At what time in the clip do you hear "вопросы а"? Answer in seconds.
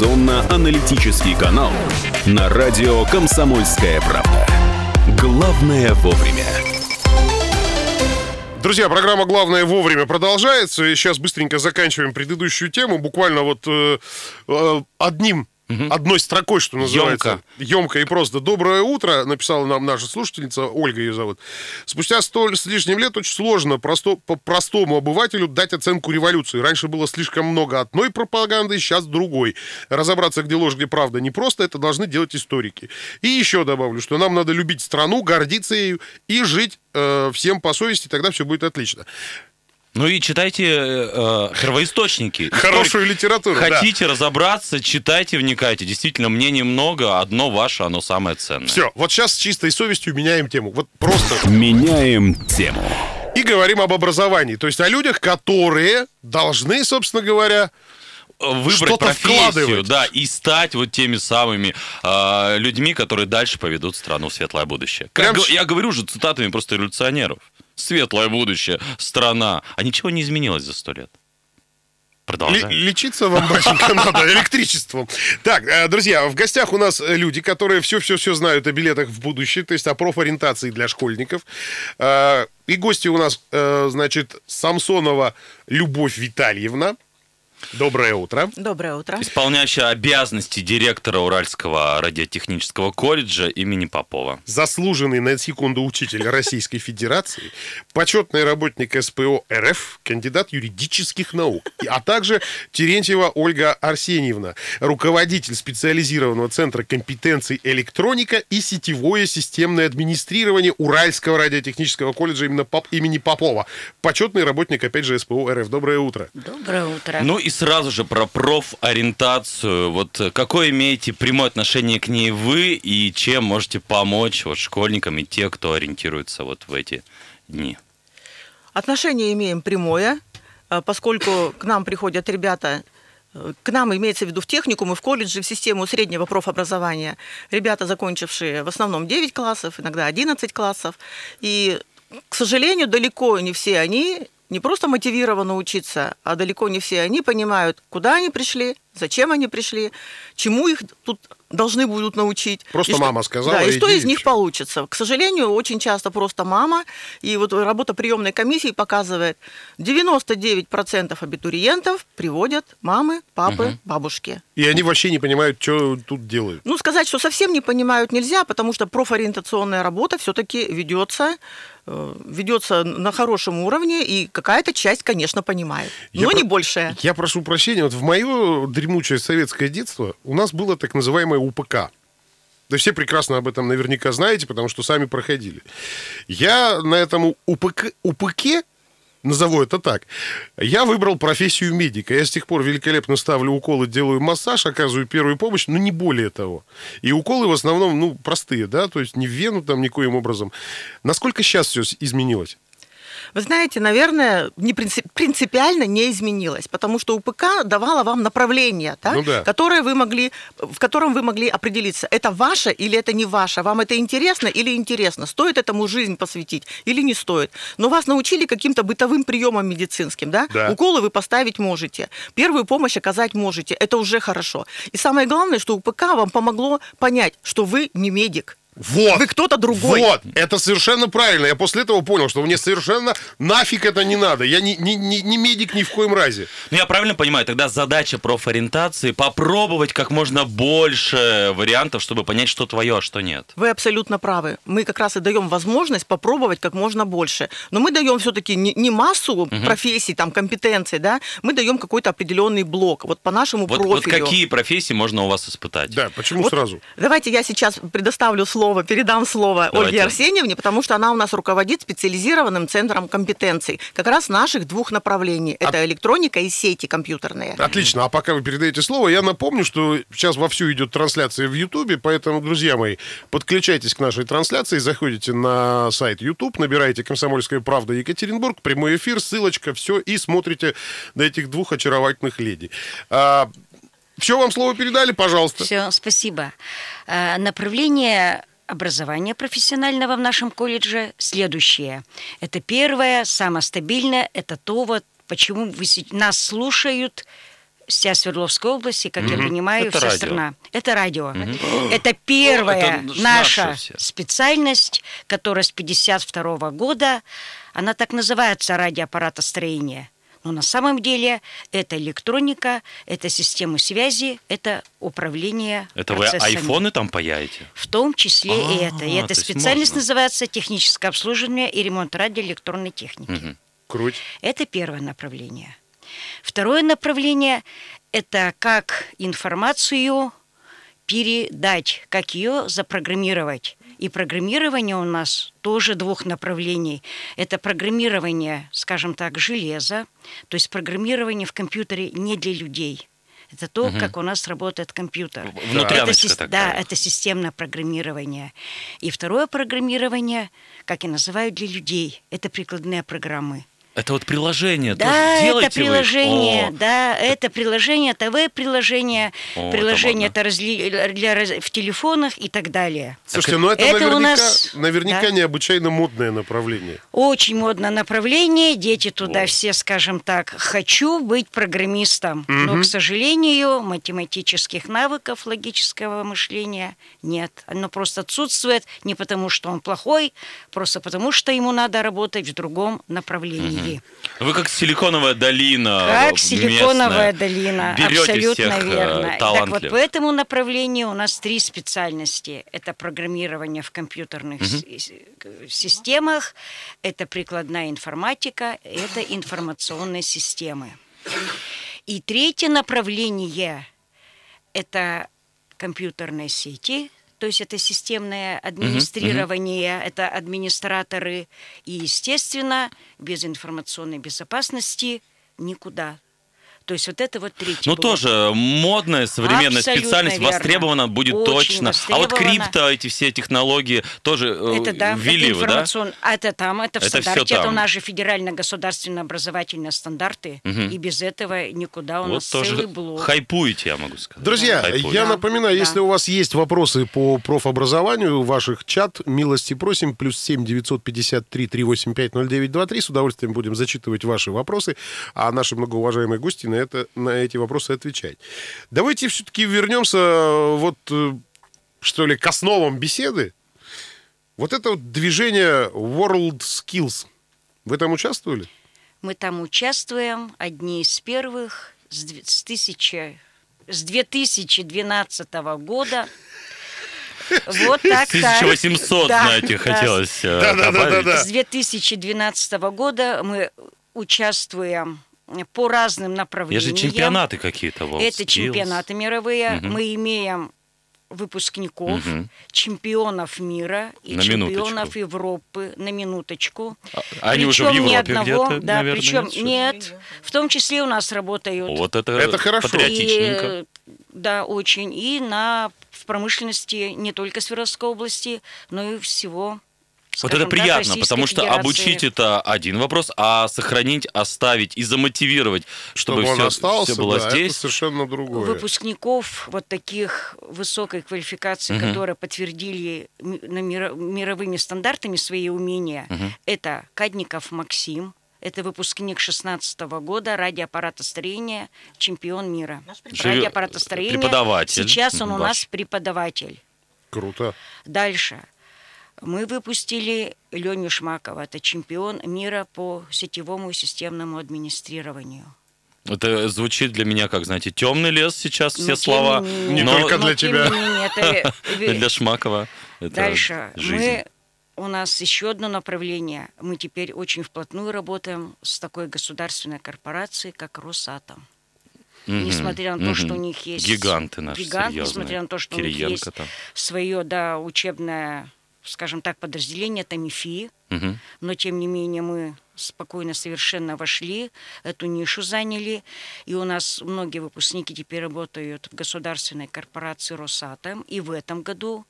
444.50-445.52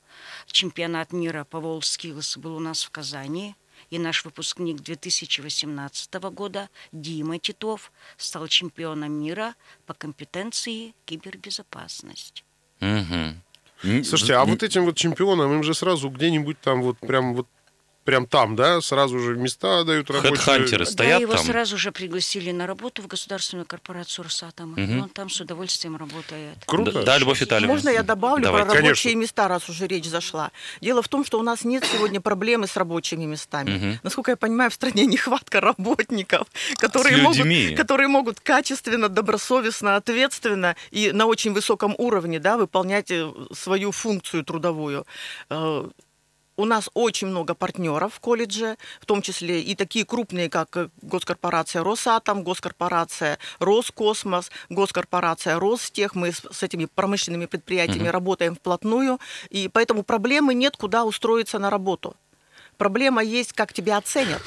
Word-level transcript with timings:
чемпионат 0.47 1.13
мира 1.13 1.45
по 1.45 1.57
WorldSkills 1.57 2.39
был 2.39 2.57
у 2.57 2.61
нас 2.61 2.85
в 2.85 2.91
Казани, 2.91 3.57
и 3.89 3.99
наш 3.99 4.25
выпускник 4.25 4.81
2018 4.81 6.15
года 6.31 6.69
Дима 6.93 7.39
Титов 7.39 7.91
стал 8.17 8.47
чемпионом 8.47 9.13
мира 9.13 9.55
по 9.87 9.95
компетенции 9.95 10.95
кибербезопасность. 11.07 12.45
Угу. 12.81 13.35
Слушайте, 13.83 14.35
а 14.35 14.45
вот 14.45 14.63
этим 14.63 14.85
вот 14.85 14.97
чемпионам 14.97 15.53
им 15.55 15.63
же 15.63 15.75
сразу 15.75 16.09
где-нибудь 16.11 16.61
там 16.61 16.83
вот 16.83 16.99
прям 16.99 17.35
вот 17.35 17.47
прям 18.11 18.27
там, 18.27 18.57
да, 18.57 18.81
сразу 18.81 19.21
же 19.21 19.37
места 19.37 19.85
дают 19.85 20.11
рабочие. 20.11 20.37
Хедхантеры 20.37 20.85
стоят 20.85 21.19
да, 21.19 21.23
его 21.23 21.35
там. 21.35 21.45
сразу 21.45 21.79
же 21.79 21.93
пригласили 21.93 22.51
на 22.51 22.67
работу 22.67 23.03
в 23.03 23.07
государственную 23.07 23.67
корпорацию 23.67 24.25
Росатома. 24.25 24.73
Угу. 24.73 25.03
Он 25.03 25.09
там 25.09 25.31
с 25.31 25.41
удовольствием 25.41 25.97
работает. 25.97 26.57
Круто. 26.67 26.91
Да, 26.91 27.03
да 27.05 27.19
Любовь 27.19 27.41
Витальевна. 27.41 27.73
Можно 27.73 27.91
я 27.91 28.03
добавлю 28.03 28.43
Давай. 28.43 28.65
про 28.65 28.75
рабочие 28.75 29.13
Конечно. 29.13 29.21
места, 29.21 29.47
раз 29.47 29.69
уже 29.69 29.87
речь 29.87 30.07
зашла? 30.07 30.51
Дело 30.81 31.03
в 31.03 31.09
том, 31.09 31.25
что 31.25 31.39
у 31.39 31.43
нас 31.43 31.63
нет 31.65 31.85
сегодня 31.85 32.21
проблемы 32.21 32.67
с 32.67 32.77
рабочими 32.77 33.27
местами. 33.27 33.77
Угу. 33.77 33.99
Насколько 34.03 34.33
я 34.33 34.37
понимаю, 34.37 34.73
в 34.73 34.75
стране 34.75 35.07
нехватка 35.07 35.61
работников, 35.61 36.49
которые 36.79 37.19
могут, 37.19 37.47
которые 37.77 38.09
могут 38.09 38.41
качественно, 38.41 39.09
добросовестно, 39.09 39.95
ответственно 39.95 40.75
и 40.91 41.13
на 41.13 41.27
очень 41.27 41.53
высоком 41.53 41.95
уровне 41.97 42.41
да, 42.41 42.57
выполнять 42.57 43.13
э, 43.13 43.31
свою 43.53 43.93
функцию 43.93 44.45
трудовую. 44.45 45.07
У 46.61 46.67
нас 46.67 46.91
очень 46.93 47.29
много 47.29 47.55
партнеров 47.55 48.13
в 48.13 48.21
колледже, 48.21 48.77
в 49.01 49.07
том 49.07 49.23
числе 49.23 49.63
и 49.63 49.75
такие 49.75 50.05
крупные, 50.05 50.51
как 50.51 50.77
э, 50.77 50.91
госкорпорация 51.01 51.83
Росатом, 51.83 52.43
госкорпорация 52.43 53.39
Роскосмос, 53.61 54.51
госкорпорация 54.69 55.59
Ростех. 55.59 56.15
Мы 56.15 56.33
с 56.33 56.63
этими 56.63 56.85
промышленными 56.85 57.47
предприятиями 57.47 58.09
угу. 58.09 58.13
работаем 58.13 58.57
вплотную, 58.57 59.19
и 59.49 59.71
поэтому 59.73 60.03
проблемы 60.03 60.53
нет, 60.53 60.77
куда 60.77 61.07
устроиться 61.07 61.59
на 61.59 61.71
работу. 61.71 62.15
Проблема 62.81 63.23
есть, 63.23 63.53
как 63.53 63.75
тебя 63.75 63.99
оценят. 63.99 64.41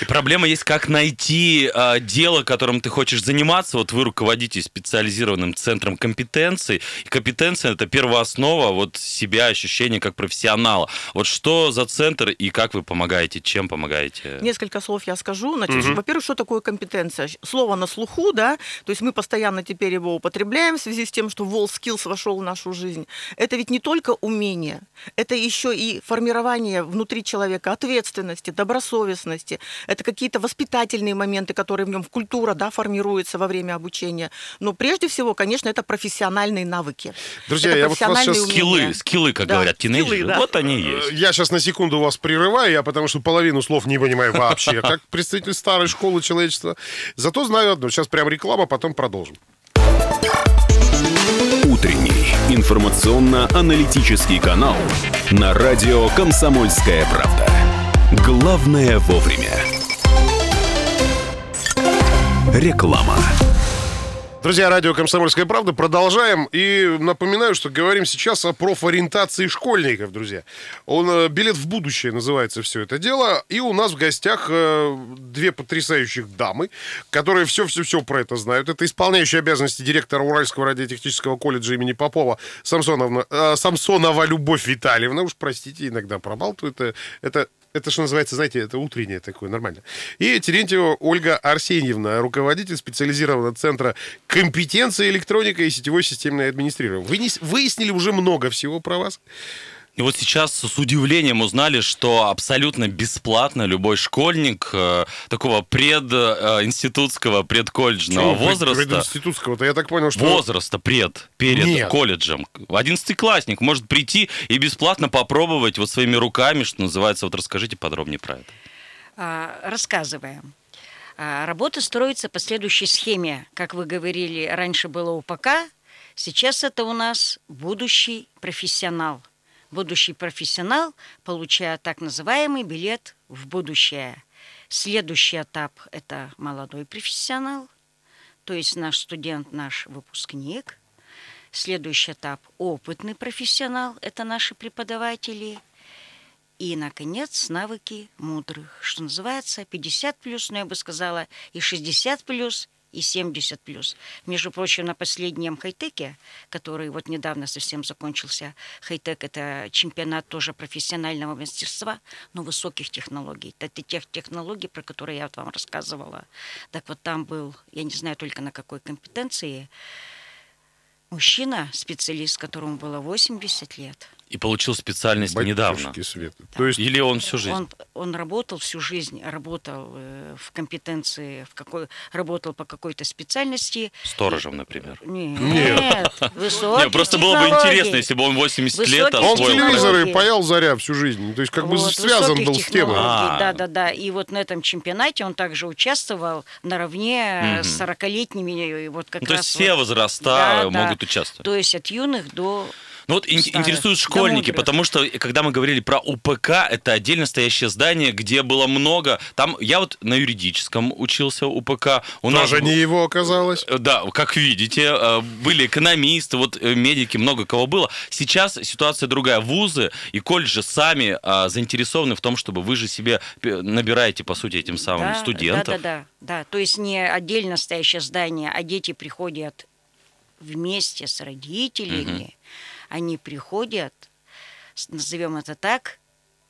И 0.00 0.04
проблема 0.04 0.46
есть, 0.46 0.62
как 0.62 0.88
найти 0.88 1.68
э, 1.74 1.98
дело, 1.98 2.44
которым 2.44 2.80
ты 2.80 2.88
хочешь 2.88 3.20
заниматься. 3.24 3.78
Вот 3.78 3.90
вы 3.90 4.04
руководите 4.04 4.62
специализированным 4.62 5.56
центром 5.56 5.96
компетенций. 5.96 6.82
И 7.04 7.08
компетенция– 7.08 7.72
это 7.72 7.88
первооснова 7.88 8.70
вот 8.70 8.96
себя, 8.96 9.46
ощущения 9.46 9.98
как 9.98 10.14
профессионала. 10.14 10.88
Вот 11.14 11.26
что 11.26 11.72
за 11.72 11.84
центр 11.84 12.28
и 12.28 12.50
как 12.50 12.74
вы 12.74 12.84
помогаете, 12.84 13.40
чем 13.40 13.66
помогаете? 13.68 14.38
Несколько 14.40 14.80
слов 14.80 15.02
я 15.08 15.16
скажу. 15.16 15.56
Значит, 15.56 15.84
угу. 15.84 15.94
Во-первых, 15.94 16.22
что 16.22 16.36
такое 16.36 16.60
компетенция? 16.60 17.28
Слово 17.42 17.74
на 17.74 17.88
слуху, 17.88 18.32
да, 18.32 18.56
то 18.84 18.90
есть 18.90 19.02
мы 19.02 19.12
постоянно 19.12 19.64
теперь 19.64 19.94
его 19.94 20.14
употребляем 20.14 20.78
в 20.78 20.80
связи 20.80 21.04
с 21.04 21.10
тем, 21.10 21.28
что 21.28 21.44
WallSkills 21.44 22.08
вошел 22.08 22.38
в 22.38 22.42
нашу 22.44 22.72
жизнь. 22.72 23.08
Это 23.36 23.56
ведь 23.56 23.68
не 23.68 23.80
только 23.80 24.10
умение, 24.20 24.82
это 25.16 25.34
еще 25.34 25.76
и 25.76 26.00
формирование 26.06 26.84
внутри 26.84 27.24
человека 27.24 27.72
ответственности, 27.80 28.50
добросовестности. 28.50 29.58
Это 29.86 30.04
какие-то 30.04 30.38
воспитательные 30.38 31.14
моменты, 31.14 31.54
которые 31.54 31.86
в 31.86 31.88
нем, 31.88 32.02
в 32.02 32.10
культура 32.10 32.54
да, 32.54 32.70
формируется 32.70 33.38
во 33.38 33.46
время 33.46 33.74
обучения. 33.74 34.30
Но 34.60 34.74
прежде 34.74 35.08
всего, 35.08 35.34
конечно, 35.34 35.68
это 35.68 35.82
профессиональные 35.82 36.66
навыки. 36.66 37.14
Друзья, 37.48 37.70
это 37.70 37.78
я 37.78 37.88
вот 37.88 38.00
вас 38.00 38.24
сейчас... 38.24 38.40
Скиллы, 38.40 38.94
скиллы, 38.94 39.32
как 39.32 39.46
да, 39.46 39.54
говорят 39.54 39.78
тинейджеры. 39.78 40.16
Скиллы, 40.16 40.28
да. 40.28 40.38
Вот 40.38 40.56
они 40.56 40.80
есть. 40.80 41.12
Я 41.12 41.32
сейчас 41.32 41.50
на 41.50 41.60
секунду 41.60 42.00
вас 42.00 42.16
прерываю, 42.16 42.72
я 42.72 42.82
потому 42.82 43.08
что 43.08 43.20
половину 43.20 43.62
слов 43.62 43.86
не 43.86 43.98
понимаю 43.98 44.32
вообще, 44.32 44.80
как 44.82 45.00
представитель 45.08 45.54
старой 45.54 45.88
школы 45.88 46.20
человечества. 46.20 46.76
Зато 47.16 47.44
знаю 47.44 47.72
одно. 47.72 47.88
Сейчас 47.88 48.08
прям 48.08 48.28
реклама, 48.28 48.66
потом 48.66 48.94
продолжим. 48.94 49.36
Утренний 51.64 52.34
информационно-аналитический 52.50 54.38
канал 54.40 54.76
на 55.30 55.54
радио 55.54 56.08
«Комсомольская 56.10 57.06
правда». 57.06 57.49
Главное 58.12 58.98
вовремя. 58.98 59.52
Реклама. 62.52 63.16
Друзья, 64.42 64.68
радио 64.68 64.94
«Комсомольская 64.94 65.44
правда». 65.44 65.72
Продолжаем. 65.72 66.48
И 66.50 66.96
напоминаю, 66.98 67.54
что 67.54 67.70
говорим 67.70 68.04
сейчас 68.04 68.44
о 68.44 68.52
профориентации 68.52 69.46
школьников, 69.46 70.10
друзья. 70.10 70.42
Он 70.86 71.08
э, 71.08 71.28
«Билет 71.28 71.56
в 71.56 71.68
будущее» 71.68 72.10
называется 72.10 72.62
все 72.62 72.80
это 72.80 72.98
дело. 72.98 73.44
И 73.48 73.60
у 73.60 73.72
нас 73.74 73.92
в 73.92 73.96
гостях 73.96 74.48
э, 74.50 74.96
две 75.18 75.52
потрясающих 75.52 76.34
дамы, 76.36 76.70
которые 77.10 77.44
все-все-все 77.44 78.02
про 78.02 78.22
это 78.22 78.34
знают. 78.34 78.68
Это 78.68 78.84
исполняющая 78.86 79.38
обязанности 79.38 79.82
директора 79.82 80.22
Уральского 80.22 80.66
радиотехнического 80.66 81.36
колледжа 81.36 81.74
имени 81.74 81.92
Попова 81.92 82.38
Самсоновна, 82.64 83.26
э, 83.30 83.54
Самсонова 83.56 84.24
Любовь 84.24 84.66
Витальевна. 84.66 85.22
Уж 85.22 85.36
простите, 85.36 85.86
иногда 85.86 86.18
пробалтываю. 86.18 86.74
Это, 87.20 87.46
это 87.72 87.90
что 87.90 88.02
называется, 88.02 88.36
знаете, 88.36 88.60
это 88.60 88.78
утреннее 88.78 89.20
такое, 89.20 89.48
нормально. 89.48 89.82
И 90.18 90.40
Терентьева 90.40 90.96
Ольга 91.00 91.36
Арсеньевна, 91.36 92.20
руководитель 92.20 92.76
специализированного 92.76 93.54
центра 93.54 93.94
компетенции 94.26 95.08
электроника 95.10 95.62
и 95.62 95.70
сетевой 95.70 96.02
системное 96.02 96.48
администрирование. 96.48 97.06
Вы 97.06 97.28
выяснили 97.40 97.90
уже 97.90 98.12
много 98.12 98.50
всего 98.50 98.80
про 98.80 98.98
вас. 98.98 99.20
И 99.94 100.02
вот 100.02 100.16
сейчас 100.16 100.54
с 100.54 100.78
удивлением 100.78 101.40
узнали, 101.40 101.80
что 101.80 102.28
абсолютно 102.28 102.88
бесплатно 102.88 103.64
любой 103.64 103.96
школьник 103.96 104.70
э, 104.72 105.04
такого 105.28 105.62
прединститутского, 105.62 107.42
предколледжного 107.42 108.34
Чего, 108.34 108.46
возраста... 108.46 108.76
Прединститутского-то, 108.76 109.64
я 109.64 109.74
так 109.74 109.88
понял, 109.88 110.10
что... 110.10 110.24
Возраста 110.24 110.78
пред, 110.78 111.28
перед 111.36 111.66
Нет. 111.66 111.90
колледжем. 111.90 112.46
Одиннадцатиклассник 112.68 113.60
может 113.60 113.88
прийти 113.88 114.30
и 114.48 114.58
бесплатно 114.58 115.08
попробовать 115.08 115.76
вот 115.76 115.90
своими 115.90 116.14
руками, 116.16 116.62
что 116.62 116.82
называется. 116.82 117.26
Вот 117.26 117.34
расскажите 117.34 117.76
подробнее 117.76 118.20
про 118.20 118.36
это. 118.36 118.44
А, 119.16 119.60
рассказываем. 119.64 120.54
А, 121.18 121.44
работа 121.46 121.80
строится 121.80 122.28
по 122.28 122.38
следующей 122.38 122.86
схеме. 122.86 123.46
Как 123.54 123.74
вы 123.74 123.86
говорили, 123.86 124.46
раньше 124.46 124.88
было 124.88 125.10
УПК, 125.10 125.48
сейчас 126.14 126.62
это 126.62 126.84
у 126.84 126.92
нас 126.92 127.40
будущий 127.48 128.28
профессионал– 128.40 129.20
будущий 129.70 130.12
профессионал, 130.12 130.94
получая 131.24 131.78
так 131.78 132.00
называемый 132.00 132.62
билет 132.62 133.16
в 133.28 133.46
будущее. 133.46 134.22
Следующий 134.68 135.40
этап– 135.40 135.72
это 135.92 136.32
молодой 136.36 136.84
профессионал, 136.84 137.68
то 138.44 138.54
есть 138.54 138.76
наш 138.76 138.98
студент, 138.98 139.52
наш 139.52 139.86
выпускник. 139.86 140.78
Следующий 141.52 142.12
этап– 142.12 142.40
опытный 142.58 143.14
профессионал, 143.14 143.96
это 144.00 144.24
наши 144.24 144.54
преподаватели. 144.54 145.58
И, 146.58 146.76
наконец, 146.76 147.48
навыки 147.48 148.08
мудрых, 148.18 148.78
что 148.82 149.02
называется 149.02 149.64
50 149.64 150.18
плюс, 150.18 150.50
но 150.50 150.58
я 150.58 150.64
бы 150.64 150.74
сказала 150.74 151.26
и 151.52 151.60
60 151.60 152.24
плюс– 152.24 152.68
и 152.92 153.00
70 153.00 153.60
плюс. 153.60 153.96
Между 154.26 154.50
прочим, 154.50 154.84
на 154.86 154.94
последнем 154.94 155.56
хай-теке, 155.56 156.16
который 156.48 156.90
вот 156.90 157.08
недавно 157.08 157.46
совсем 157.46 157.84
закончился, 157.84 158.54
хай-тек 158.80 159.24
это 159.24 159.68
чемпионат 159.70 160.28
тоже 160.28 160.52
профессионального 160.52 161.34
мастерства, 161.34 162.00
но 162.32 162.42
высоких 162.42 162.90
технологий. 162.90 163.54
Это 163.58 163.82
тех 163.82 164.06
технологий, 164.06 164.68
про 164.68 164.82
которые 164.82 165.18
я 165.18 165.30
вам 165.36 165.50
рассказывала. 165.50 166.24
Так 166.70 166.88
вот 166.88 167.00
там 167.02 167.24
был, 167.24 167.54
я 167.72 167.82
не 167.82 167.90
знаю 167.90 168.16
только 168.16 168.42
на 168.42 168.52
какой 168.52 168.80
компетенции, 168.80 169.68
мужчина, 171.10 171.68
специалист, 171.72 172.38
которому 172.38 172.76
было 172.76 173.00
80 173.00 173.78
лет– 173.78 174.08
и 174.30 174.36
получил 174.36 174.76
специальность 174.76 175.34
Батюшки 175.34 175.50
недавно. 175.50 175.92
Света. 176.04 176.36
Да. 176.38 176.46
То 176.56 176.66
есть... 176.66 176.78
Или 176.78 177.00
он 177.00 177.18
всю 177.18 177.36
жизнь? 177.36 177.52
Он, 177.52 177.68
он 177.94 178.14
работал 178.14 178.58
всю 178.58 178.78
жизнь, 178.78 179.20
работал 179.24 179.90
э, 179.96 180.36
в 180.38 180.52
компетенции, 180.52 181.44
в 181.50 181.54
какой, 181.54 181.88
работал 182.12 182.54
по 182.54 182.64
какой-то 182.64 183.04
специальности. 183.04 183.90
Сторожем, 184.04 184.56
например? 184.56 185.00
Нет, 185.04 185.40
Нет. 185.40 186.12
высокие 186.36 186.84
Нет, 186.84 186.92
просто 186.92 187.18
было 187.18 187.40
бы 187.40 187.48
интересно, 187.48 187.96
если 187.96 188.14
бы 188.14 188.22
он 188.22 188.36
80 188.36 188.78
высоких 188.78 188.94
лет 188.94 189.14
освоил. 189.14 189.30
Он 189.32 189.36
телевизоры 189.36 190.06
паял 190.12 190.42
заря 190.42 190.76
всю 190.76 190.94
жизнь, 190.94 191.34
то 191.34 191.40
есть 191.40 191.52
как 191.52 191.64
вот, 191.64 191.80
бы 191.80 191.90
связан 191.92 192.44
был 192.44 192.54
с 192.54 192.66
темой. 192.66 192.94
Да-да-да, 192.94 193.90
и 193.90 194.12
вот 194.12 194.30
на 194.30 194.38
этом 194.38 194.62
чемпионате 194.62 195.24
он 195.24 195.34
также 195.34 195.66
участвовал 195.66 196.44
наравне 196.62 197.56
угу. 197.56 197.64
с 197.64 197.80
40-летними. 197.80 198.88
Вот 198.88 199.10
как 199.10 199.22
ну, 199.22 199.28
раз 199.28 199.36
то 199.38 199.40
есть 199.40 199.48
все 199.50 199.74
возраста 199.74 200.24
да, 200.24 200.70
могут 200.70 201.00
да. 201.00 201.04
участвовать? 201.04 201.44
То 201.44 201.56
есть 201.56 201.74
от 201.74 201.88
юных 201.88 202.32
до 202.32 202.68
ну 203.10 203.16
вот 203.16 203.24
Старых. 203.24 203.56
интересуют 203.56 203.98
школьники, 203.98 204.52
потому 204.52 204.84
что 204.84 205.04
когда 205.18 205.42
мы 205.42 205.50
говорили 205.50 205.80
про 205.80 205.98
УПК, 205.98 206.50
это 206.70 206.92
отдельно 206.92 207.26
стоящее 207.26 207.68
здание, 207.68 208.12
где 208.12 208.44
было 208.44 208.68
много. 208.68 209.18
Там 209.34 209.56
я 209.58 209.80
вот 209.80 209.98
на 210.00 210.14
юридическом 210.14 210.94
учился 210.96 211.48
УПК. 211.48 212.04
У 212.22 212.30
Тоже 212.30 212.60
нас... 212.60 212.62
не 212.62 212.76
его 212.76 213.02
оказалось. 213.02 213.64
Э, 213.66 213.78
да, 213.78 214.04
как 214.12 214.36
видите, 214.36 214.94
э, 214.96 215.20
были 215.42 215.66
экономисты, 215.66 216.36
вот 216.36 216.56
э, 216.60 216.74
медики, 216.76 217.16
много 217.16 217.46
кого 217.46 217.66
было. 217.66 217.90
Сейчас 218.10 218.56
ситуация 218.62 219.08
другая. 219.08 219.40
Вузы 219.40 219.90
и 220.12 220.20
колледжи 220.20 220.62
сами 220.62 221.18
заинтересованы 221.48 222.14
в 222.14 222.20
том, 222.20 222.36
чтобы 222.36 222.62
вы 222.62 222.76
же 222.76 222.86
себе 222.86 223.20
набираете, 223.42 224.22
по 224.22 224.36
сути, 224.36 224.58
этим 224.58 224.78
самым 224.78 225.14
да, 225.14 225.20
студентов. 225.20 225.66
Да, 225.66 225.78
да, 225.78 225.80
да, 225.80 226.04
да. 226.20 226.44
То 226.44 226.58
есть 226.58 226.78
не 226.78 227.04
отдельно 227.04 227.56
стоящее 227.56 228.02
здание, 228.02 228.52
а 228.54 228.62
дети 228.62 228.92
приходят 228.92 229.66
вместе 230.38 231.08
с 231.08 231.20
родителями. 231.20 232.22
Угу 232.22 232.34
они 232.90 233.16
приходят, 233.16 233.94
назовем 234.88 235.36
это 235.36 235.54
так, 235.54 236.00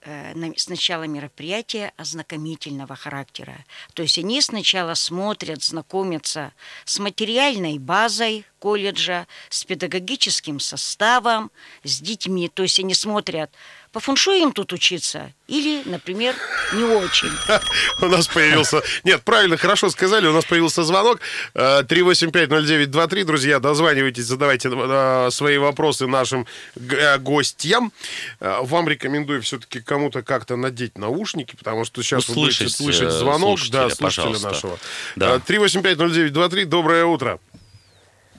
э, 0.01 0.33
сначала 0.57 1.05
мероприятия 1.05 1.93
ознакомительного 1.97 2.97
характера. 2.97 3.65
То 3.95 4.03
есть 4.03 4.19
они 4.19 4.41
сначала 4.41 4.95
смотрят, 4.95 5.63
знакомятся 5.63 6.53
с 6.87 6.99
материальной 6.99 7.79
базой 7.79 8.47
колледжа, 8.59 9.27
с 9.51 9.65
педагогическим 9.65 10.61
составом, 10.61 11.51
с 11.85 12.01
детьми. 12.01 12.49
То 12.49 12.63
есть 12.63 12.81
они 12.81 12.95
смотрят 12.95 13.53
по 13.93 14.01
фэншую 14.01 14.39
им 14.39 14.53
тут 14.53 14.73
учиться 14.73 15.33
или, 15.49 15.83
например, 15.85 16.37
не 16.73 16.85
очень. 16.85 17.31
У 18.01 18.07
нас 18.07 18.29
появился... 18.29 18.83
Нет, 19.03 19.23
правильно, 19.23 19.57
хорошо 19.57 19.91
сказали, 19.91 20.29
у 20.29 20.33
нас 20.33 20.45
появился 20.45 20.85
звонок. 20.85 21.21
3850923, 21.55 23.25
друзья, 23.25 23.59
дозванивайтесь, 23.59 24.25
задавайте 24.25 24.71
свои 25.31 25.59
вопросы 25.59 26.07
нашим 26.07 26.47
гостям. 26.77 27.93
Вам 28.39 28.89
рекомендую 28.89 29.43
все-таки 29.43 29.81
кому-то 29.81 30.23
как-то 30.23 30.55
надеть 30.57 30.97
наушники, 30.97 31.57
потому 31.57 31.85
что 31.85 32.03
сейчас 32.03 32.29
вы 32.29 32.35
будете 32.37 32.69
слышать 32.69 33.11
звонок 33.11 33.59
да, 33.71 33.91
слушателя 33.91 34.39
нашего. 34.39 34.79
Да. 35.17 35.37
3850923, 35.37 36.65
доброе 36.67 37.05
утро. 37.07 37.41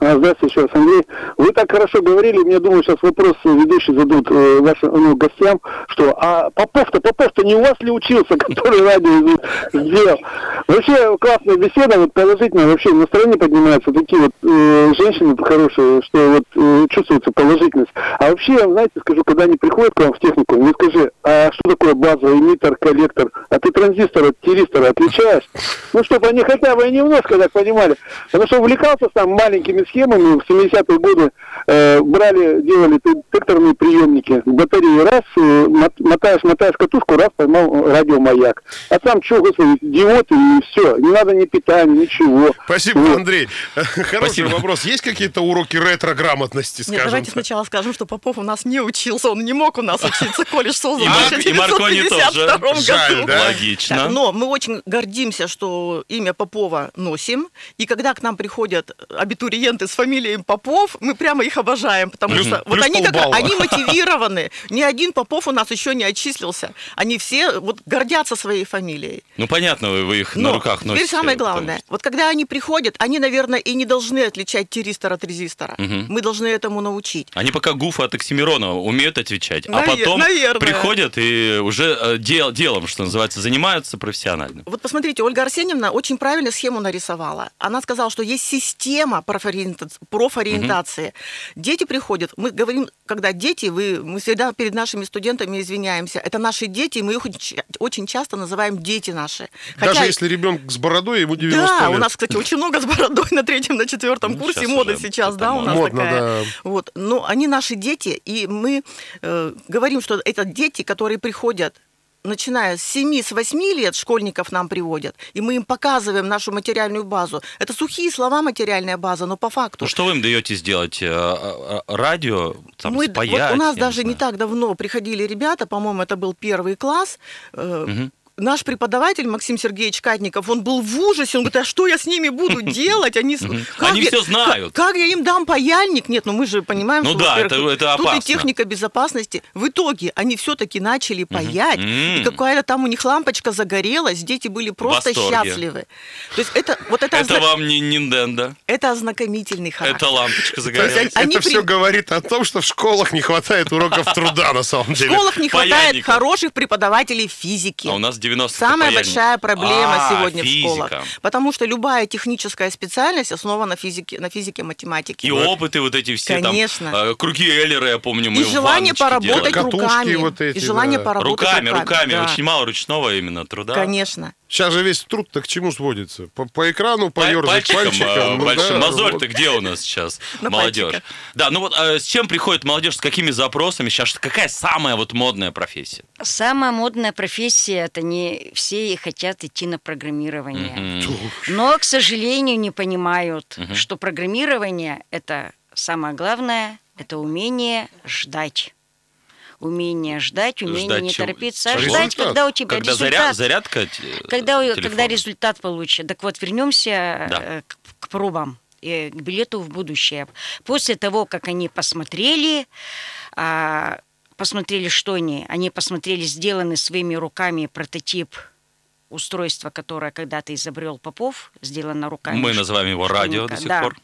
А, 0.03 0.15
здравствуйте 0.15 0.47
еще 0.47 0.61
раз, 0.61 0.71
Андрей. 0.73 1.03
Вы 1.37 1.51
так 1.53 1.71
хорошо 1.71 2.01
говорили, 2.01 2.39
мне 2.39 2.59
думаю, 2.59 2.81
сейчас 2.81 2.97
вопрос 3.03 3.35
ведущий 3.43 3.93
зададут 3.93 4.31
э, 4.31 4.59
вашим 4.59 4.93
ну, 4.93 5.15
гостям, 5.15 5.59
что 5.89 6.15
а 6.17 6.49
Попов-то, 6.49 6.99
Попов-то 6.99 7.43
не 7.43 7.53
у 7.53 7.61
вас 7.61 7.75
ли 7.81 7.91
учился, 7.91 8.35
который 8.37 8.81
радио 8.81 9.37
сделал? 9.73 10.17
Вообще 10.67 11.15
классная 11.19 11.55
беседа, 11.57 11.99
вот 11.99 12.13
положительно, 12.13 12.65
вообще 12.65 12.89
настроение 12.89 13.37
поднимается, 13.37 13.91
такие 13.91 14.23
вот 14.23 14.31
э, 14.41 14.93
женщины 14.97 15.37
хорошие, 15.37 16.01
что 16.01 16.31
вот 16.31 16.43
э, 16.55 16.87
чувствуется 16.89 17.31
положительность. 17.31 17.91
А 17.93 18.31
вообще, 18.31 18.57
знаете, 18.57 18.99
скажу, 19.01 19.23
когда 19.23 19.43
они 19.43 19.57
приходят 19.57 19.93
к 19.93 19.99
вам 19.99 20.13
в 20.13 20.19
технику, 20.19 20.55
мне 20.55 20.71
скажи, 20.71 21.11
а 21.21 21.51
что 21.51 21.69
такое 21.69 21.93
база, 21.93 22.25
эмиттер, 22.25 22.75
коллектор? 22.77 23.29
А 23.51 23.59
ты 23.59 23.69
транзистор 23.69 24.29
от 24.29 24.41
тиристора 24.41 24.89
отличаешь? 24.89 25.47
Ну, 25.93 26.03
чтобы 26.03 26.25
они 26.27 26.41
хотя 26.41 26.75
бы 26.75 26.89
немножко 26.89 27.37
так 27.37 27.51
понимали. 27.51 27.95
Потому 28.31 28.47
что 28.47 28.59
увлекался 28.61 29.07
там 29.13 29.29
маленькими 29.31 29.83
схемами 29.91 30.39
в 30.39 30.49
70-е 30.49 30.97
годы 30.97 31.31
э, 31.67 32.01
брали, 32.01 32.61
делали 32.61 32.99
детекторные 33.03 33.73
приемники, 33.75 34.41
батареи 34.45 34.99
раз, 34.99 35.23
э, 35.37 35.67
мотаешь, 35.99 36.43
мотаешь 36.43 36.75
катушку, 36.77 37.15
раз, 37.17 37.29
поймал 37.35 37.87
радиомаяк. 37.87 38.63
А 38.89 38.99
там 38.99 39.21
что, 39.21 39.41
господи, 39.41 39.77
диод 39.81 40.31
и 40.31 40.61
все, 40.71 40.97
не 40.97 41.11
надо 41.11 41.33
ни 41.33 41.45
питания, 41.45 42.01
ничего. 42.01 42.51
Спасибо, 42.65 42.99
вот. 42.99 43.17
Андрей. 43.17 43.47
Хороший 43.75 44.17
Спасибо. 44.17 44.47
вопрос. 44.49 44.85
Есть 44.85 45.01
какие-то 45.03 45.41
уроки 45.41 45.77
ретро-грамотности, 45.77 46.81
скажем? 46.81 46.95
Нет, 46.95 47.05
давайте 47.05 47.25
так? 47.27 47.33
сначала 47.33 47.63
скажем, 47.63 47.93
что 47.93 48.05
Попов 48.05 48.37
у 48.37 48.43
нас 48.43 48.65
не 48.65 48.81
учился, 48.81 49.29
он 49.29 49.43
не 49.43 49.53
мог 49.53 49.77
у 49.77 49.81
нас 49.81 50.03
учиться, 50.03 50.45
колледж 50.45 50.73
создан 50.75 51.07
в 51.09 51.27
1952 51.27 52.57
году. 52.57 53.31
Логично. 53.47 54.09
Но 54.09 54.31
мы 54.31 54.47
очень 54.47 54.81
гордимся, 54.85 55.47
что 55.47 56.03
имя 56.07 56.33
Попова 56.33 56.91
носим, 56.95 57.49
и 57.77 57.85
когда 57.85 58.13
к 58.13 58.21
нам 58.21 58.37
приходят 58.37 58.91
абитуриенты 59.09 59.80
студенты 59.81 59.87
с 59.87 59.95
фамилией 59.95 60.37
Попов, 60.37 60.95
мы 60.99 61.15
прямо 61.15 61.43
их 61.43 61.57
обожаем, 61.57 62.09
потому 62.09 62.35
плюс, 62.35 62.47
что 62.47 62.63
плюс 62.63 62.77
вот 62.77 62.85
они, 62.85 63.03
как, 63.03 63.15
они 63.33 63.55
мотивированы. 63.55 64.51
Ни 64.69 64.81
один 64.81 65.13
Попов 65.13 65.47
у 65.47 65.51
нас 65.51 65.71
еще 65.71 65.95
не 65.95 66.03
отчислился. 66.03 66.73
Они 66.95 67.17
все 67.17 67.59
вот 67.59 67.79
гордятся 67.85 68.35
своей 68.35 68.65
фамилией. 68.65 69.23
Ну, 69.37 69.47
понятно, 69.47 69.89
вы, 69.89 70.19
их 70.19 70.35
Но 70.35 70.49
на 70.49 70.53
руках 70.53 70.85
носите. 70.85 71.05
Теперь 71.05 71.19
самое 71.19 71.37
главное. 71.37 71.75
Потому... 71.77 71.91
Вот 71.91 72.01
когда 72.01 72.29
они 72.29 72.45
приходят, 72.45 72.95
они, 72.99 73.19
наверное, 73.19 73.59
и 73.59 73.73
не 73.75 73.85
должны 73.85 74.19
отличать 74.19 74.69
тиристор 74.69 75.13
от 75.13 75.23
резистора. 75.23 75.75
Угу. 75.77 76.05
Мы 76.09 76.21
должны 76.21 76.47
этому 76.47 76.81
научить. 76.81 77.27
Они 77.33 77.51
пока 77.51 77.73
Гуфа 77.73 78.05
от 78.05 78.13
Оксимирона 78.15 78.73
умеют 78.73 79.17
отвечать, 79.17 79.67
а 79.67 79.71
Навер- 79.71 79.97
потом 79.97 80.19
наверное. 80.19 80.59
приходят 80.59 81.17
и 81.17 81.59
уже 81.61 81.97
э, 82.01 82.17
дел, 82.17 82.51
делом, 82.51 82.87
что 82.87 83.03
называется, 83.03 83.41
занимаются 83.41 83.97
профессионально. 83.97 84.63
Вот 84.65 84.81
посмотрите, 84.81 85.23
Ольга 85.23 85.43
Арсеньевна 85.43 85.91
очень 85.91 86.17
правильно 86.17 86.51
схему 86.51 86.79
нарисовала. 86.79 87.49
Она 87.57 87.81
сказала, 87.81 88.09
что 88.09 88.23
есть 88.23 88.43
система 88.43 89.21
профориентации 89.21 89.70
профориентации. 90.09 91.07
Угу. 91.07 91.61
Дети 91.61 91.85
приходят, 91.85 92.31
мы 92.37 92.51
говорим, 92.51 92.89
когда 93.05 93.33
дети, 93.33 93.67
вы, 93.67 94.01
мы 94.03 94.19
всегда 94.19 94.53
перед 94.53 94.73
нашими 94.73 95.03
студентами 95.03 95.59
извиняемся, 95.61 96.19
это 96.19 96.37
наши 96.37 96.67
дети, 96.67 96.99
мы 96.99 97.13
их 97.13 97.25
очень 97.79 98.07
часто 98.07 98.37
называем 98.37 98.81
дети 98.81 99.11
наши. 99.11 99.49
Хотя... 99.77 99.93
Даже 99.93 100.05
если 100.05 100.27
ребенок 100.27 100.71
с 100.71 100.77
бородой, 100.77 101.21
ему 101.21 101.35
90 101.35 101.67
да, 101.67 101.87
лет. 101.87 101.95
у 101.95 101.99
нас, 101.99 102.11
кстати, 102.13 102.35
очень 102.35 102.57
много 102.57 102.79
с 102.79 102.85
бородой 102.85 103.27
на 103.31 103.43
третьем, 103.43 103.75
на 103.75 103.85
четвертом 103.85 104.33
ну, 104.33 104.39
курсе, 104.39 104.67
мода 104.67 104.97
сейчас, 104.97 105.35
да, 105.35 105.53
у 105.53 105.61
нас 105.61 105.75
модно, 105.75 106.03
такая. 106.03 106.21
Да. 106.21 106.49
Вот, 106.63 106.91
но 106.95 107.25
они 107.25 107.47
наши 107.47 107.75
дети, 107.75 108.09
и 108.09 108.47
мы 108.47 108.83
э, 109.21 109.53
говорим, 109.67 110.01
что 110.01 110.21
это 110.23 110.45
дети, 110.45 110.83
которые 110.83 111.17
приходят 111.17 111.75
начиная 112.23 112.77
с 112.77 112.83
7 112.83 113.21
с 113.21 113.31
8 113.31 113.59
лет 113.75 113.95
школьников 113.95 114.51
нам 114.51 114.69
приводят, 114.69 115.15
и 115.33 115.41
мы 115.41 115.55
им 115.55 115.63
показываем 115.63 116.27
нашу 116.27 116.51
материальную 116.51 117.03
базу. 117.03 117.41
Это 117.59 117.73
сухие 117.73 118.11
слова 118.11 118.41
материальная 118.41 118.97
база, 118.97 119.25
но 119.25 119.37
по 119.37 119.49
факту. 119.49 119.85
Ну 119.85 119.89
что 119.89 120.05
вы 120.05 120.11
им 120.11 120.21
даете 120.21 120.55
сделать? 120.55 121.01
Э, 121.01 121.07
э, 121.07 121.79
э, 121.87 121.95
радио, 121.95 122.55
там, 122.77 122.93
мы, 122.93 123.05
спаять? 123.05 123.51
Вот 123.51 123.59
у 123.59 123.63
нас 123.63 123.75
даже 123.75 124.03
не, 124.03 124.09
не 124.09 124.15
так 124.15 124.37
давно 124.37 124.75
приходили 124.75 125.23
ребята, 125.23 125.65
по-моему, 125.65 126.03
это 126.03 126.15
был 126.15 126.33
первый 126.33 126.75
класс, 126.75 127.19
угу 127.53 128.11
наш 128.41 128.63
преподаватель 128.63 129.27
Максим 129.27 129.57
Сергеевич 129.57 130.01
Катников, 130.01 130.49
он 130.49 130.63
был 130.63 130.81
в 130.81 130.99
ужасе, 130.99 131.37
он 131.37 131.43
говорит, 131.43 131.57
а 131.57 131.65
что 131.65 131.87
я 131.87 131.97
с 131.97 132.05
ними 132.05 132.29
буду 132.29 132.61
делать? 132.61 133.15
Они, 133.17 133.37
Они 133.79 134.01
все 134.01 134.21
знают. 134.21 134.73
Как, 134.73 134.87
как 134.87 134.95
я 134.95 135.05
им 135.05 135.23
дам 135.23 135.45
паяльник? 135.45 136.09
Нет, 136.09 136.25
ну 136.25 136.33
мы 136.33 136.45
же 136.45 136.61
понимаем, 136.61 137.03
ну 137.03 137.11
что 137.11 137.19
да, 137.19 137.39
это, 137.39 137.55
это 137.69 137.95
тут 137.97 138.13
и 138.15 138.19
техника 138.19 138.65
безопасности. 138.65 139.43
В 139.53 139.67
итоге 139.67 140.11
они 140.15 140.35
все-таки 140.35 140.79
начали 140.79 141.23
паять, 141.23 141.79
и 141.79 142.23
какая-то 142.23 142.63
там 142.63 142.83
у 142.83 142.87
них 142.87 143.03
лампочка 143.05 143.51
загорелась, 143.51 144.19
дети 144.19 144.47
были 144.47 144.71
просто 144.71 145.13
счастливы. 145.13 145.85
То 146.35 146.41
есть 146.41 146.51
это 146.55 146.77
вот 146.89 147.03
это... 147.03 147.17
Это 147.17 147.39
вам 147.39 147.67
не 147.67 147.79
Nintendo. 147.79 148.55
Это 148.67 148.91
ознакомительный 148.91 149.71
характер. 149.71 149.97
Это 149.97 150.09
лампочка 150.09 150.61
загорелась. 150.61 151.11
Это 151.13 151.39
все 151.41 151.61
говорит 151.61 152.11
о 152.11 152.21
том, 152.21 152.43
что 152.43 152.61
в 152.61 152.65
школах 152.65 153.13
не 153.13 153.21
хватает 153.21 153.71
уроков 153.71 154.11
труда, 154.13 154.53
на 154.53 154.63
самом 154.63 154.93
деле. 154.93 155.11
В 155.11 155.13
школах 155.13 155.37
не 155.37 155.49
хватает 155.49 156.03
хороших 156.03 156.53
преподавателей 156.53 157.27
физики. 157.27 157.87
А 157.87 157.93
у 157.93 157.99
нас 157.99 158.17
90 158.17 158.30
Самая 158.47 158.91
большая 158.91 159.37
проблема 159.37 160.07
а, 160.07 160.09
сегодня 160.09 160.43
физика. 160.43 160.67
в 160.67 160.87
школах. 160.87 161.03
Потому 161.21 161.51
что 161.51 161.65
любая 161.65 162.05
техническая 162.07 162.69
специальность 162.69 163.31
основана 163.31 163.65
на 163.65 163.75
физике, 163.75 164.19
на 164.19 164.29
физике 164.29 164.63
математике. 164.63 165.27
И 165.27 165.31
опыты 165.31 165.81
вот 165.81 165.95
эти 165.95 166.15
все 166.15 166.41
Конечно. 166.41 166.91
там. 166.91 167.15
Круги 167.15 167.49
Эллера, 167.49 167.87
я 167.89 167.99
помню, 167.99 168.31
мы 168.31 168.41
И 168.41 168.43
желание 168.43 168.93
поработать 168.93 169.53
делали. 169.53 169.71
руками. 169.71 170.15
Вот 170.15 170.41
эти, 170.41 170.57
и 170.57 170.61
желание 170.61 170.99
да. 170.99 171.05
поработать 171.05 171.31
руками. 171.31 171.69
Руками, 171.69 171.81
руками. 171.81 172.11
Да. 172.11 172.23
Очень 172.23 172.43
мало 172.43 172.65
ручного 172.65 173.15
именно 173.15 173.45
труда. 173.45 173.73
Конечно. 173.73 174.33
Сейчас 174.51 174.73
же 174.73 174.83
весь 174.83 174.99
труд-то 175.05 175.41
к 175.41 175.47
чему 175.47 175.71
сводится? 175.71 176.27
По, 176.27 176.45
по 176.45 176.69
экрану 176.69 177.09
поерзать 177.09 177.45
пальчиком. 177.45 177.83
пальчиком 177.85 178.09
а, 178.09 178.35
ну, 178.35 178.45
большой. 178.45 178.69
Да, 178.71 178.79
Мозоль-то 178.79 179.19
вот. 179.19 179.29
где 179.29 179.49
у 179.49 179.61
нас 179.61 179.79
сейчас? 179.79 180.19
молодежь. 180.41 180.95
Да, 181.35 181.49
ну 181.51 181.61
вот 181.61 181.73
а, 181.73 181.97
с 181.97 182.03
чем 182.03 182.27
приходит 182.27 182.65
молодежь, 182.65 182.97
с 182.97 182.99
какими 182.99 183.31
запросами 183.31 183.87
сейчас? 183.87 184.11
Какая 184.19 184.49
самая 184.49 184.97
вот 184.97 185.13
модная 185.13 185.53
профессия? 185.53 186.03
Самая 186.21 186.73
модная 186.73 187.13
профессия, 187.13 187.85
это 187.85 188.01
не 188.01 188.51
все 188.53 188.97
хотят 188.97 189.41
идти 189.45 189.65
на 189.67 189.79
программирование. 189.79 191.01
Но, 191.47 191.77
к 191.77 191.85
сожалению, 191.85 192.59
не 192.59 192.71
понимают, 192.71 193.57
что 193.73 193.95
программирование 193.95 195.05
это 195.11 195.53
самое 195.73 196.13
главное, 196.13 196.77
это 196.97 197.17
умение 197.19 197.87
ждать 198.03 198.73
умение 199.61 200.19
ждать, 200.19 200.61
умение 200.61 200.85
ждать 200.85 201.03
не 201.03 201.13
торопиться, 201.13 201.73
а 201.73 201.77
ждать, 201.77 202.15
когда 202.15 202.47
у 202.47 202.51
тебя 202.51 202.67
когда 202.67 202.91
результат. 202.91 203.35
зарядка 203.35 203.87
когда, 204.27 204.61
телефона. 204.61 204.81
когда 204.81 205.07
результат 205.07 205.61
получит. 205.61 206.07
Так 206.07 206.21
вот, 206.23 206.41
вернемся 206.41 207.27
да. 207.29 207.39
Э, 207.41 207.61
к, 207.67 207.77
к 207.99 208.09
пробам 208.09 208.57
к 208.81 209.13
билету 209.13 209.59
в 209.59 209.69
будущее. 209.69 210.27
После 210.63 210.95
того, 210.95 211.25
как 211.25 211.47
они 211.47 211.69
посмотрели, 211.69 212.65
а, 213.35 213.99
посмотрели, 214.37 214.87
что 214.87 215.13
они, 215.13 215.45
они 215.47 215.69
посмотрели 215.69 216.23
сделанный 216.23 216.77
своими 216.77 217.13
руками 217.13 217.67
прототип 217.67 218.35
устройство, 219.11 219.69
которое 219.69 220.11
когда-то 220.11 220.53
изобрел 220.53 220.97
Попов, 220.97 221.51
сделано 221.61 222.09
руками. 222.09 222.37
Мы 222.37 222.53
называем 222.53 222.89
его 222.89 223.07
радио 223.07 223.47
до 223.47 223.57
сих 223.57 223.67
да. 223.67 223.81
пор. 223.81 223.95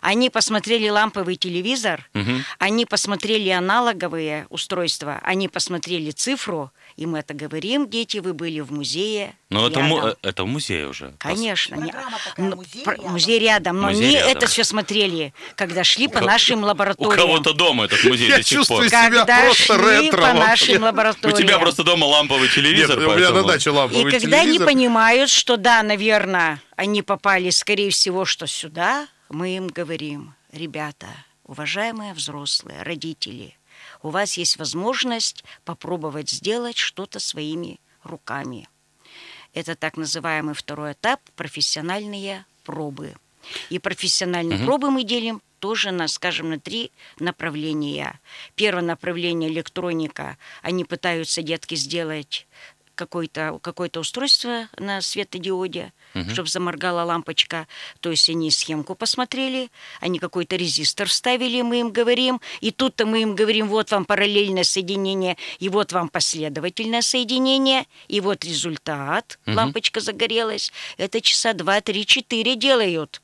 Они 0.00 0.30
посмотрели 0.30 0.88
ламповый 0.88 1.36
телевизор, 1.36 2.08
угу. 2.14 2.30
они 2.58 2.86
посмотрели 2.86 3.50
аналоговые 3.50 4.46
устройства, 4.50 5.20
они 5.22 5.48
посмотрели 5.48 6.10
цифру, 6.10 6.72
и 6.96 7.06
мы 7.06 7.18
это 7.20 7.34
говорим, 7.34 7.88
дети, 7.88 8.18
вы 8.18 8.32
были 8.32 8.60
в 8.60 8.72
музее. 8.72 9.34
Но 9.54 9.68
это, 9.68 9.80
му- 9.80 10.06
э, 10.06 10.14
это 10.22 10.44
в 10.44 10.46
музее 10.46 10.88
уже. 10.88 11.14
Конечно. 11.18 11.76
Не, 11.76 11.92
ну, 12.36 12.56
музей, 12.56 12.84
рядом. 12.84 13.10
музей 13.12 13.38
рядом. 13.38 13.80
Но 13.80 13.88
музей 13.88 14.08
не 14.10 14.16
рядом. 14.16 14.30
это 14.36 14.46
все 14.46 14.64
смотрели, 14.64 15.32
когда 15.54 15.84
шли 15.84 16.08
по 16.08 16.20
нашим 16.20 16.64
лабораториям. 16.64 17.12
У 17.12 17.16
кого-то 17.16 17.52
дома 17.52 17.84
этот 17.84 18.02
музей 18.04 18.28
Я 18.28 18.38
до 18.38 18.42
сих 18.42 18.66
пор. 18.66 18.86
себя 18.86 19.08
когда 19.08 19.40
просто 19.40 19.74
шли 19.78 20.00
ретро. 20.00 20.20
по 20.20 20.32
нашим 20.32 20.82
лабораториям. 20.82 21.38
У 21.38 21.40
тебя 21.40 21.58
просто 21.58 21.84
дома 21.84 22.04
ламповый 22.04 22.48
телевизор. 22.48 22.98
Нет, 22.98 23.08
у 23.08 23.14
меня 23.16 23.30
на 23.30 23.42
даче 23.44 23.70
ламповый 23.70 24.10
телевизор. 24.12 24.18
И 24.18 24.22
когда 24.22 24.40
они 24.40 24.58
понимают, 24.58 25.30
что 25.30 25.56
да, 25.56 25.82
наверное, 25.82 26.60
они 26.76 27.02
попали, 27.02 27.50
скорее 27.50 27.90
всего, 27.90 28.24
что 28.24 28.46
сюда, 28.46 29.06
мы 29.28 29.56
им 29.56 29.68
говорим, 29.68 30.34
ребята, 30.52 31.06
уважаемые 31.44 32.14
взрослые, 32.14 32.82
родители, 32.82 33.56
у 34.02 34.10
вас 34.10 34.36
есть 34.36 34.58
возможность 34.58 35.44
попробовать 35.64 36.30
сделать 36.30 36.76
что-то 36.76 37.20
своими 37.20 37.80
руками. 38.02 38.68
Это 39.54 39.76
так 39.76 39.96
называемый 39.96 40.54
второй 40.54 40.92
этап– 40.92 41.20
профессиональные 41.36 42.44
пробы. 42.64 43.14
И 43.70 43.78
профессиональные 43.78 44.58
угу. 44.58 44.66
пробы 44.66 44.90
мы 44.90 45.04
делим 45.04 45.40
тоже, 45.60 45.92
на, 45.92 46.08
скажем, 46.08 46.50
на 46.50 46.60
три 46.60 46.92
направления. 47.18 48.20
Первое 48.54 48.82
направление 48.82 49.48
электроника. 49.48 50.36
Они 50.60 50.84
пытаются 50.84 51.40
детки 51.42 51.74
сделать 51.74 52.46
какое-то 52.94 53.58
какое 53.62 53.90
устройство 53.94 54.68
на 54.78 55.00
светодиоде, 55.00 55.92
угу. 56.14 56.30
чтобы 56.30 56.48
заморгала 56.48 57.02
лампочка. 57.04 57.66
То 58.00 58.10
есть 58.10 58.28
они 58.28 58.50
схемку 58.50 58.94
посмотрели, 58.94 59.70
они 60.00 60.18
какой-то 60.18 60.56
резистор 60.56 61.08
вставили, 61.08 61.62
мы 61.62 61.80
им 61.80 61.90
говорим, 61.90 62.40
и 62.60 62.70
тут-то 62.70 63.06
мы 63.06 63.22
им 63.22 63.34
говорим, 63.34 63.68
вот 63.68 63.90
вам 63.90 64.04
параллельное 64.04 64.64
соединение, 64.64 65.36
и 65.58 65.68
вот 65.68 65.92
вам 65.92 66.08
последовательное 66.08 67.02
соединение, 67.02 67.86
и 68.08 68.20
вот 68.20 68.44
результат, 68.44 69.38
угу. 69.46 69.56
лампочка 69.56 70.00
загорелась. 70.00 70.72
Это 70.96 71.20
часа 71.20 71.52
два, 71.52 71.80
три, 71.80 72.06
четыре 72.06 72.56
делают. 72.56 73.20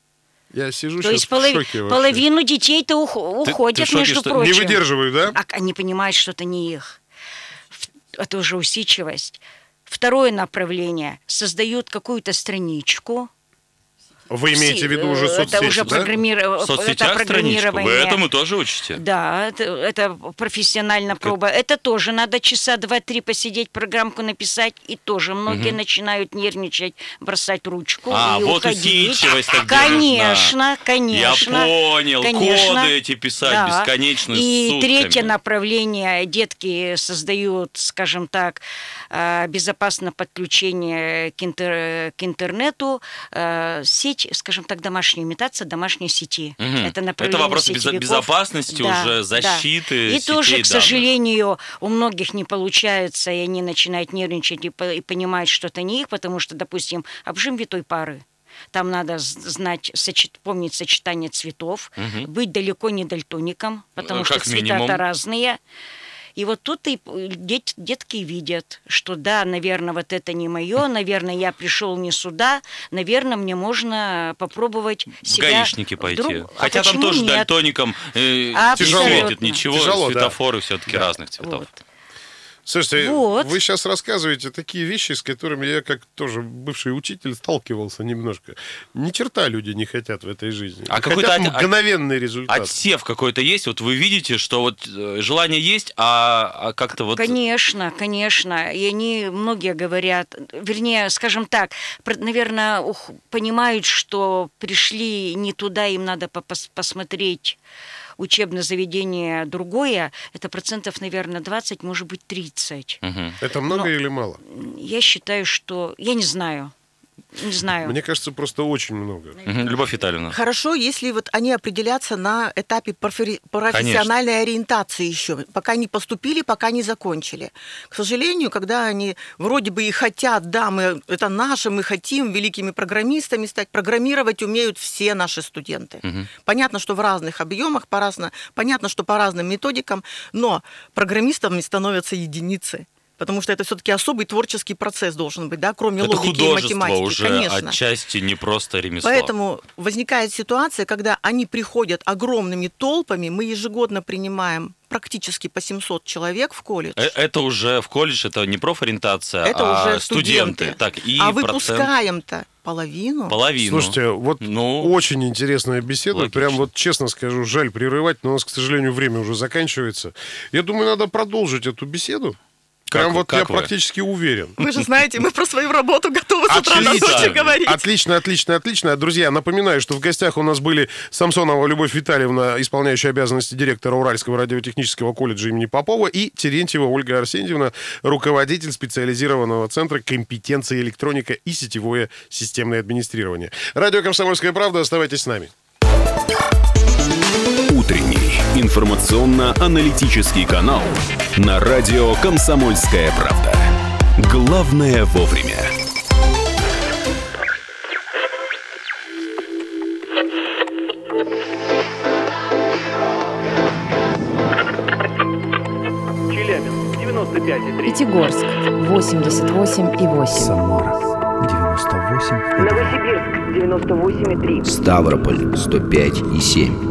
Я 0.53 0.71
сижу 0.71 1.01
То 1.01 1.11
есть 1.11 1.29
полов... 1.29 1.65
половину 1.73 2.43
детей-то 2.43 2.97
ух... 2.97 3.13
ты, 3.13 3.51
уходят, 3.51 3.89
ты 3.89 3.95
между 3.95 4.19
что... 4.19 4.29
прочим. 4.31 4.51
Не 4.51 4.59
выдерживают, 4.59 5.13
да? 5.13 5.31
А 5.33 5.45
они 5.51 5.73
понимают, 5.73 6.15
что 6.15 6.31
это 6.31 6.43
не 6.43 6.73
их. 6.73 7.01
Это 8.17 8.37
уже 8.37 8.57
усидчивость. 8.57 9.39
Второе 9.91 10.31
направление. 10.31 11.19
Создают 11.27 11.89
какую-то 11.89 12.31
страничку, 12.31 13.29
вы 14.31 14.53
имеете 14.53 14.87
в 14.87 14.91
виду 14.91 15.09
уже 15.09 15.27
соцсети, 15.27 15.55
это 15.55 15.65
уже 15.65 15.83
да? 15.83 15.95
программирование. 15.95 16.63
В 16.63 16.65
соцсетях 16.65 17.09
это 17.09 17.25
программирование. 17.25 17.83
Вы 17.83 17.91
этому 17.91 18.29
тоже 18.29 18.55
учите? 18.55 18.95
Да, 18.95 19.47
это, 19.47 19.63
это 19.63 20.17
профессиональная 20.37 21.15
проба. 21.15 21.47
Это... 21.47 21.73
это 21.73 21.77
тоже 21.77 22.13
надо 22.13 22.39
часа 22.39 22.77
два-три 22.77 23.19
посидеть, 23.21 23.69
программку 23.69 24.21
написать, 24.21 24.73
и 24.87 24.95
тоже 24.95 25.35
многие 25.35 25.69
угу. 25.69 25.77
начинают 25.77 26.33
нервничать, 26.33 26.93
бросать 27.19 27.67
ручку 27.67 28.11
а, 28.13 28.37
и 28.39 28.43
вот 28.43 28.59
уходить. 28.59 29.11
усидчивость 29.11 29.49
так 29.51 29.67
Конечно, 29.67 30.77
конечно. 30.83 31.51
Я 31.51 31.91
понял, 31.91 32.21
конечно. 32.21 32.81
коды 32.81 32.97
эти 32.97 33.15
писать 33.15 33.51
да. 33.51 33.67
бесконечно 33.67 34.33
И 34.37 34.69
сутками. 34.69 34.81
третье 34.81 35.23
направление. 35.23 36.25
Детки 36.25 36.95
создают, 36.95 37.71
скажем 37.73 38.27
так, 38.27 38.61
э, 39.09 39.45
безопасное 39.47 40.11
подключение 40.11 41.31
к, 41.31 41.43
интер, 41.43 42.13
к 42.13 42.23
интернету, 42.23 43.01
э, 43.31 43.81
сеть 43.83 44.20
сеть, 44.21 44.37
скажем 44.37 44.63
так, 44.63 44.81
домашняя 44.81 45.23
имитация 45.23 45.65
домашней 45.65 46.09
сети. 46.09 46.55
Угу. 46.57 46.65
Это 46.65 47.01
направление 47.01 47.37
Это 47.37 47.37
вопрос 47.37 47.65
сетевиков. 47.65 47.99
безопасности 47.99 48.81
да, 48.81 49.01
уже, 49.01 49.23
защиты 49.23 50.09
да. 50.09 50.17
И 50.17 50.19
тоже, 50.19 50.61
к 50.61 50.65
сожалению, 50.65 51.57
у 51.79 51.89
многих 51.89 52.33
не 52.33 52.43
получается, 52.43 53.31
и 53.31 53.37
они 53.39 53.61
начинают 53.61 54.13
нервничать 54.13 54.65
и, 54.65 54.71
и 54.95 55.01
понимают, 55.01 55.49
что 55.49 55.67
это 55.67 55.81
не 55.81 56.01
их, 56.01 56.09
потому 56.09 56.39
что, 56.39 56.55
допустим, 56.55 57.05
обжим 57.25 57.55
витой 57.55 57.83
пары. 57.83 58.23
Там 58.71 58.91
надо 58.91 59.17
знать, 59.17 59.91
сочет, 59.93 60.39
помнить 60.43 60.73
сочетание 60.73 61.29
цветов, 61.29 61.91
угу. 61.95 62.27
быть 62.31 62.51
далеко 62.51 62.89
не 62.89 63.05
дальтоником, 63.05 63.83
потому 63.95 64.23
как 64.23 64.43
что 64.43 64.49
цвета-то 64.49 64.97
разные. 64.97 65.57
И 66.35 66.45
вот 66.45 66.61
тут 66.61 66.87
и 66.87 66.99
дет, 67.05 67.73
детки 67.77 68.17
видят, 68.17 68.81
что 68.87 69.15
да, 69.15 69.45
наверное, 69.45 69.93
вот 69.93 70.13
это 70.13 70.33
не 70.33 70.47
мое, 70.47 70.87
наверное, 70.87 71.35
я 71.35 71.51
пришел 71.51 71.97
не 71.97 72.11
сюда, 72.11 72.61
наверное, 72.91 73.37
мне 73.37 73.55
можно 73.55 74.35
попробовать 74.37 75.05
себя... 75.23 75.47
В 75.47 75.51
гаишники 75.51 75.95
пойти. 75.95 76.21
Друг... 76.21 76.51
А 76.57 76.61
Хотя 76.61 76.81
а 76.81 76.83
там 76.83 77.01
тоже 77.01 77.21
нет? 77.21 77.27
дальтоником 77.27 77.95
э, 78.13 78.53
тяжело 78.77 79.03
светит, 79.03 79.41
ничего, 79.41 79.77
Тяжело, 79.77 80.09
светофоры 80.09 80.57
да. 80.59 80.61
все-таки 80.61 80.93
да. 80.93 80.99
разных 80.99 81.29
цветов. 81.29 81.59
Вот. 81.59 81.85
Слушайте, 82.63 83.09
вот. 83.09 83.45
вы 83.47 83.59
сейчас 83.59 83.85
рассказываете 83.85 84.51
такие 84.51 84.85
вещи, 84.85 85.13
с 85.13 85.21
которыми 85.21 85.65
я, 85.65 85.81
как 85.81 86.05
тоже 86.15 86.41
бывший 86.41 86.95
учитель, 86.95 87.35
сталкивался 87.35 88.03
немножко. 88.03 88.55
Ни 88.93 89.11
черта 89.11 89.47
люди 89.47 89.71
не 89.71 89.85
хотят 89.85 90.23
в 90.23 90.29
этой 90.29 90.51
жизни. 90.51 90.85
А 90.87 91.01
какой-то 91.01 91.33
от, 91.33 91.41
мгновенный 91.41 92.19
результат. 92.19 92.61
Отсев 92.61 93.03
какой-то 93.03 93.41
есть? 93.41 93.67
Вот 93.67 93.81
вы 93.81 93.95
видите, 93.95 94.37
что 94.37 94.61
вот 94.61 94.87
э, 94.87 95.17
желание 95.21 95.59
есть, 95.59 95.93
а, 95.97 96.51
а 96.55 96.73
как-то 96.73 97.03
вот... 97.03 97.17
Конечно, 97.17 97.91
конечно. 97.97 98.71
И 98.71 98.85
они, 98.85 99.29
многие 99.31 99.73
говорят, 99.73 100.35
вернее, 100.53 101.09
скажем 101.09 101.45
так, 101.45 101.71
наверное, 102.05 102.83
понимают, 103.29 103.85
что 103.85 104.49
пришли 104.59 105.35
не 105.35 105.53
туда, 105.53 105.87
им 105.87 106.05
надо 106.05 106.29
посмотреть 106.75 107.57
учебное 108.21 108.61
заведение 108.61 109.45
другое, 109.45 110.11
это 110.33 110.47
процентов, 110.49 111.01
наверное, 111.01 111.41
20, 111.41 111.83
может 111.83 112.07
быть, 112.07 112.21
30. 112.27 112.99
Угу. 113.01 113.19
Это 113.41 113.61
много 113.61 113.83
Но 113.83 113.89
или 113.89 114.07
мало? 114.07 114.39
Я 114.77 115.01
считаю, 115.01 115.45
что... 115.45 115.95
Я 115.97 116.13
не 116.13 116.23
знаю. 116.23 116.71
Не 117.43 117.51
знаю. 117.51 117.89
Мне 117.89 118.01
кажется, 118.01 118.31
просто 118.31 118.63
очень 118.63 118.95
много. 118.95 119.29
Угу. 119.29 119.69
Любовь 119.69 119.93
Витальевна. 119.93 120.31
Хорошо, 120.31 120.73
если 120.73 121.11
вот 121.11 121.29
они 121.31 121.51
определятся 121.51 122.17
на 122.17 122.51
этапе 122.55 122.93
профессиональной 122.93 124.33
Конечно. 124.33 124.41
ориентации 124.41 125.05
еще, 125.05 125.37
пока 125.53 125.75
не 125.75 125.87
поступили, 125.87 126.41
пока 126.41 126.71
не 126.71 126.83
закончили. 126.83 127.51
К 127.89 127.95
сожалению, 127.95 128.49
когда 128.49 128.85
они 128.85 129.15
вроде 129.37 129.71
бы 129.71 129.83
и 129.83 129.91
хотят, 129.91 130.49
да, 130.49 130.71
мы 130.71 131.01
это 131.07 131.29
наше, 131.29 131.69
мы 131.69 131.83
хотим 131.83 132.31
великими 132.31 132.71
программистами 132.71 133.45
стать, 133.45 133.69
программировать 133.69 134.43
умеют 134.43 134.77
все 134.77 135.13
наши 135.13 135.41
студенты. 135.41 135.99
Угу. 136.03 136.27
Понятно, 136.45 136.79
что 136.79 136.95
в 136.95 136.99
разных 136.99 137.41
объемах, 137.41 137.87
по 137.87 137.99
разно, 137.99 138.31
понятно, 138.53 138.89
что 138.89 139.03
по 139.03 139.17
разным 139.17 139.47
методикам, 139.47 140.03
но 140.33 140.63
программистами 140.93 141.61
становятся 141.61 142.15
единицы 142.15 142.87
потому 143.21 143.39
что 143.39 143.53
это 143.53 143.63
все-таки 143.63 143.91
особый 143.91 144.25
творческий 144.25 144.73
процесс 144.73 145.13
должен 145.13 145.47
быть, 145.47 145.59
да, 145.59 145.75
кроме 145.75 146.01
это 146.01 146.17
логики 146.17 146.41
и 146.41 146.53
математики. 146.53 147.03
уже 147.03 147.27
конечно. 147.27 147.69
отчасти 147.69 148.17
не 148.17 148.33
просто 148.33 148.79
ремесло. 148.79 149.11
Поэтому 149.11 149.61
возникает 149.77 150.33
ситуация, 150.33 150.87
когда 150.87 151.19
они 151.21 151.45
приходят 151.45 152.01
огромными 152.05 152.71
толпами, 152.75 153.29
мы 153.29 153.43
ежегодно 153.43 154.01
принимаем 154.01 154.73
практически 154.89 155.47
по 155.47 155.61
700 155.61 156.03
человек 156.03 156.55
в 156.55 156.63
колледж. 156.63 156.93
Э, 156.95 157.09
это 157.13 157.41
уже 157.41 157.81
в 157.81 157.89
колледж, 157.89 158.25
это 158.25 158.43
не 158.47 158.57
профориентация, 158.57 159.45
это 159.45 159.59
а 159.59 159.83
уже 159.83 159.99
студенты. 159.99 160.63
студенты. 160.65 160.75
Так, 160.79 160.97
и 160.97 161.19
а 161.21 161.31
выпускаем-то 161.31 162.45
половину. 162.63 163.29
Половину. 163.29 163.79
Слушайте, 163.79 164.09
вот 164.09 164.41
ну, 164.41 164.81
очень 164.91 165.23
интересная 165.23 165.81
беседа. 165.81 166.17
Логично. 166.17 166.39
Прям 166.39 166.53
вот 166.55 166.73
честно 166.73 167.07
скажу, 167.07 167.45
жаль 167.45 167.69
прерывать, 167.69 168.17
но 168.23 168.31
у 168.31 168.33
нас, 168.33 168.45
к 168.45 168.49
сожалению, 168.49 168.93
время 168.93 169.19
уже 169.19 169.35
заканчивается. 169.35 170.15
Я 170.51 170.63
думаю, 170.63 170.87
надо 170.87 171.05
продолжить 171.05 171.67
эту 171.67 171.85
беседу. 171.85 172.35
Прям 172.91 173.05
как, 173.05 173.13
вот 173.13 173.27
как 173.29 173.39
я 173.39 173.45
вы? 173.45 173.59
практически 173.59 174.01
уверен. 174.01 174.49
Вы 174.57 174.71
же 174.73 174.83
знаете, 174.83 175.19
мы 175.19 175.31
про 175.31 175.45
свою 175.45 175.71
работу 175.71 176.11
готовы 176.11 176.47
с 176.49 176.57
утра 176.57 176.81
до 176.81 176.91
ночи 176.91 177.29
говорить. 177.29 177.67
Отлично, 177.67 178.17
отлично, 178.17 178.55
отлично. 178.55 178.97
Друзья, 178.97 179.31
напоминаю, 179.31 179.79
что 179.79 179.95
в 179.95 179.99
гостях 180.01 180.37
у 180.37 180.43
нас 180.43 180.59
были 180.59 180.89
Самсонова 181.09 181.65
Любовь 181.67 181.93
Витальевна, 181.93 182.55
исполняющая 182.59 183.11
обязанности 183.11 183.55
директора 183.55 183.95
Уральского 183.95 184.37
радиотехнического 184.37 185.13
колледжа 185.13 185.49
имени 185.49 185.67
Попова, 185.67 186.07
и 186.07 186.31
Терентьева 186.31 186.85
Ольга 186.85 187.19
Арсеньевна, 187.19 187.71
руководитель 188.03 188.73
специализированного 188.73 189.69
центра 189.69 189.99
компетенции 189.99 190.81
электроника 190.81 191.33
и 191.33 191.53
сетевое 191.53 192.09
системное 192.29 192.81
администрирование. 192.81 193.51
Радио 193.73 194.01
«Комсомольская 194.01 194.51
правда». 194.51 194.81
Оставайтесь 194.81 195.21
с 195.21 195.25
нами. 195.27 195.49
Утренний 197.81 198.39
информационно-аналитический 198.55 200.45
канал 200.45 200.81
на 201.37 201.59
радио 201.59 202.13
«Комсомольская 202.21 203.11
правда». 203.17 203.51
Главное 204.31 205.03
вовремя. 205.05 205.57
Челябинск, 216.29 216.99
95,3. 216.99 217.83
Пятигорск, 217.83 218.45
88,8. 218.45 220.27
Самара, 220.27 220.93
98,2. 221.47 222.59
Новосибирск, 222.59 223.31
98,3. 223.57 224.65
Ставрополь, 224.65 225.55
105,7. 225.55 226.90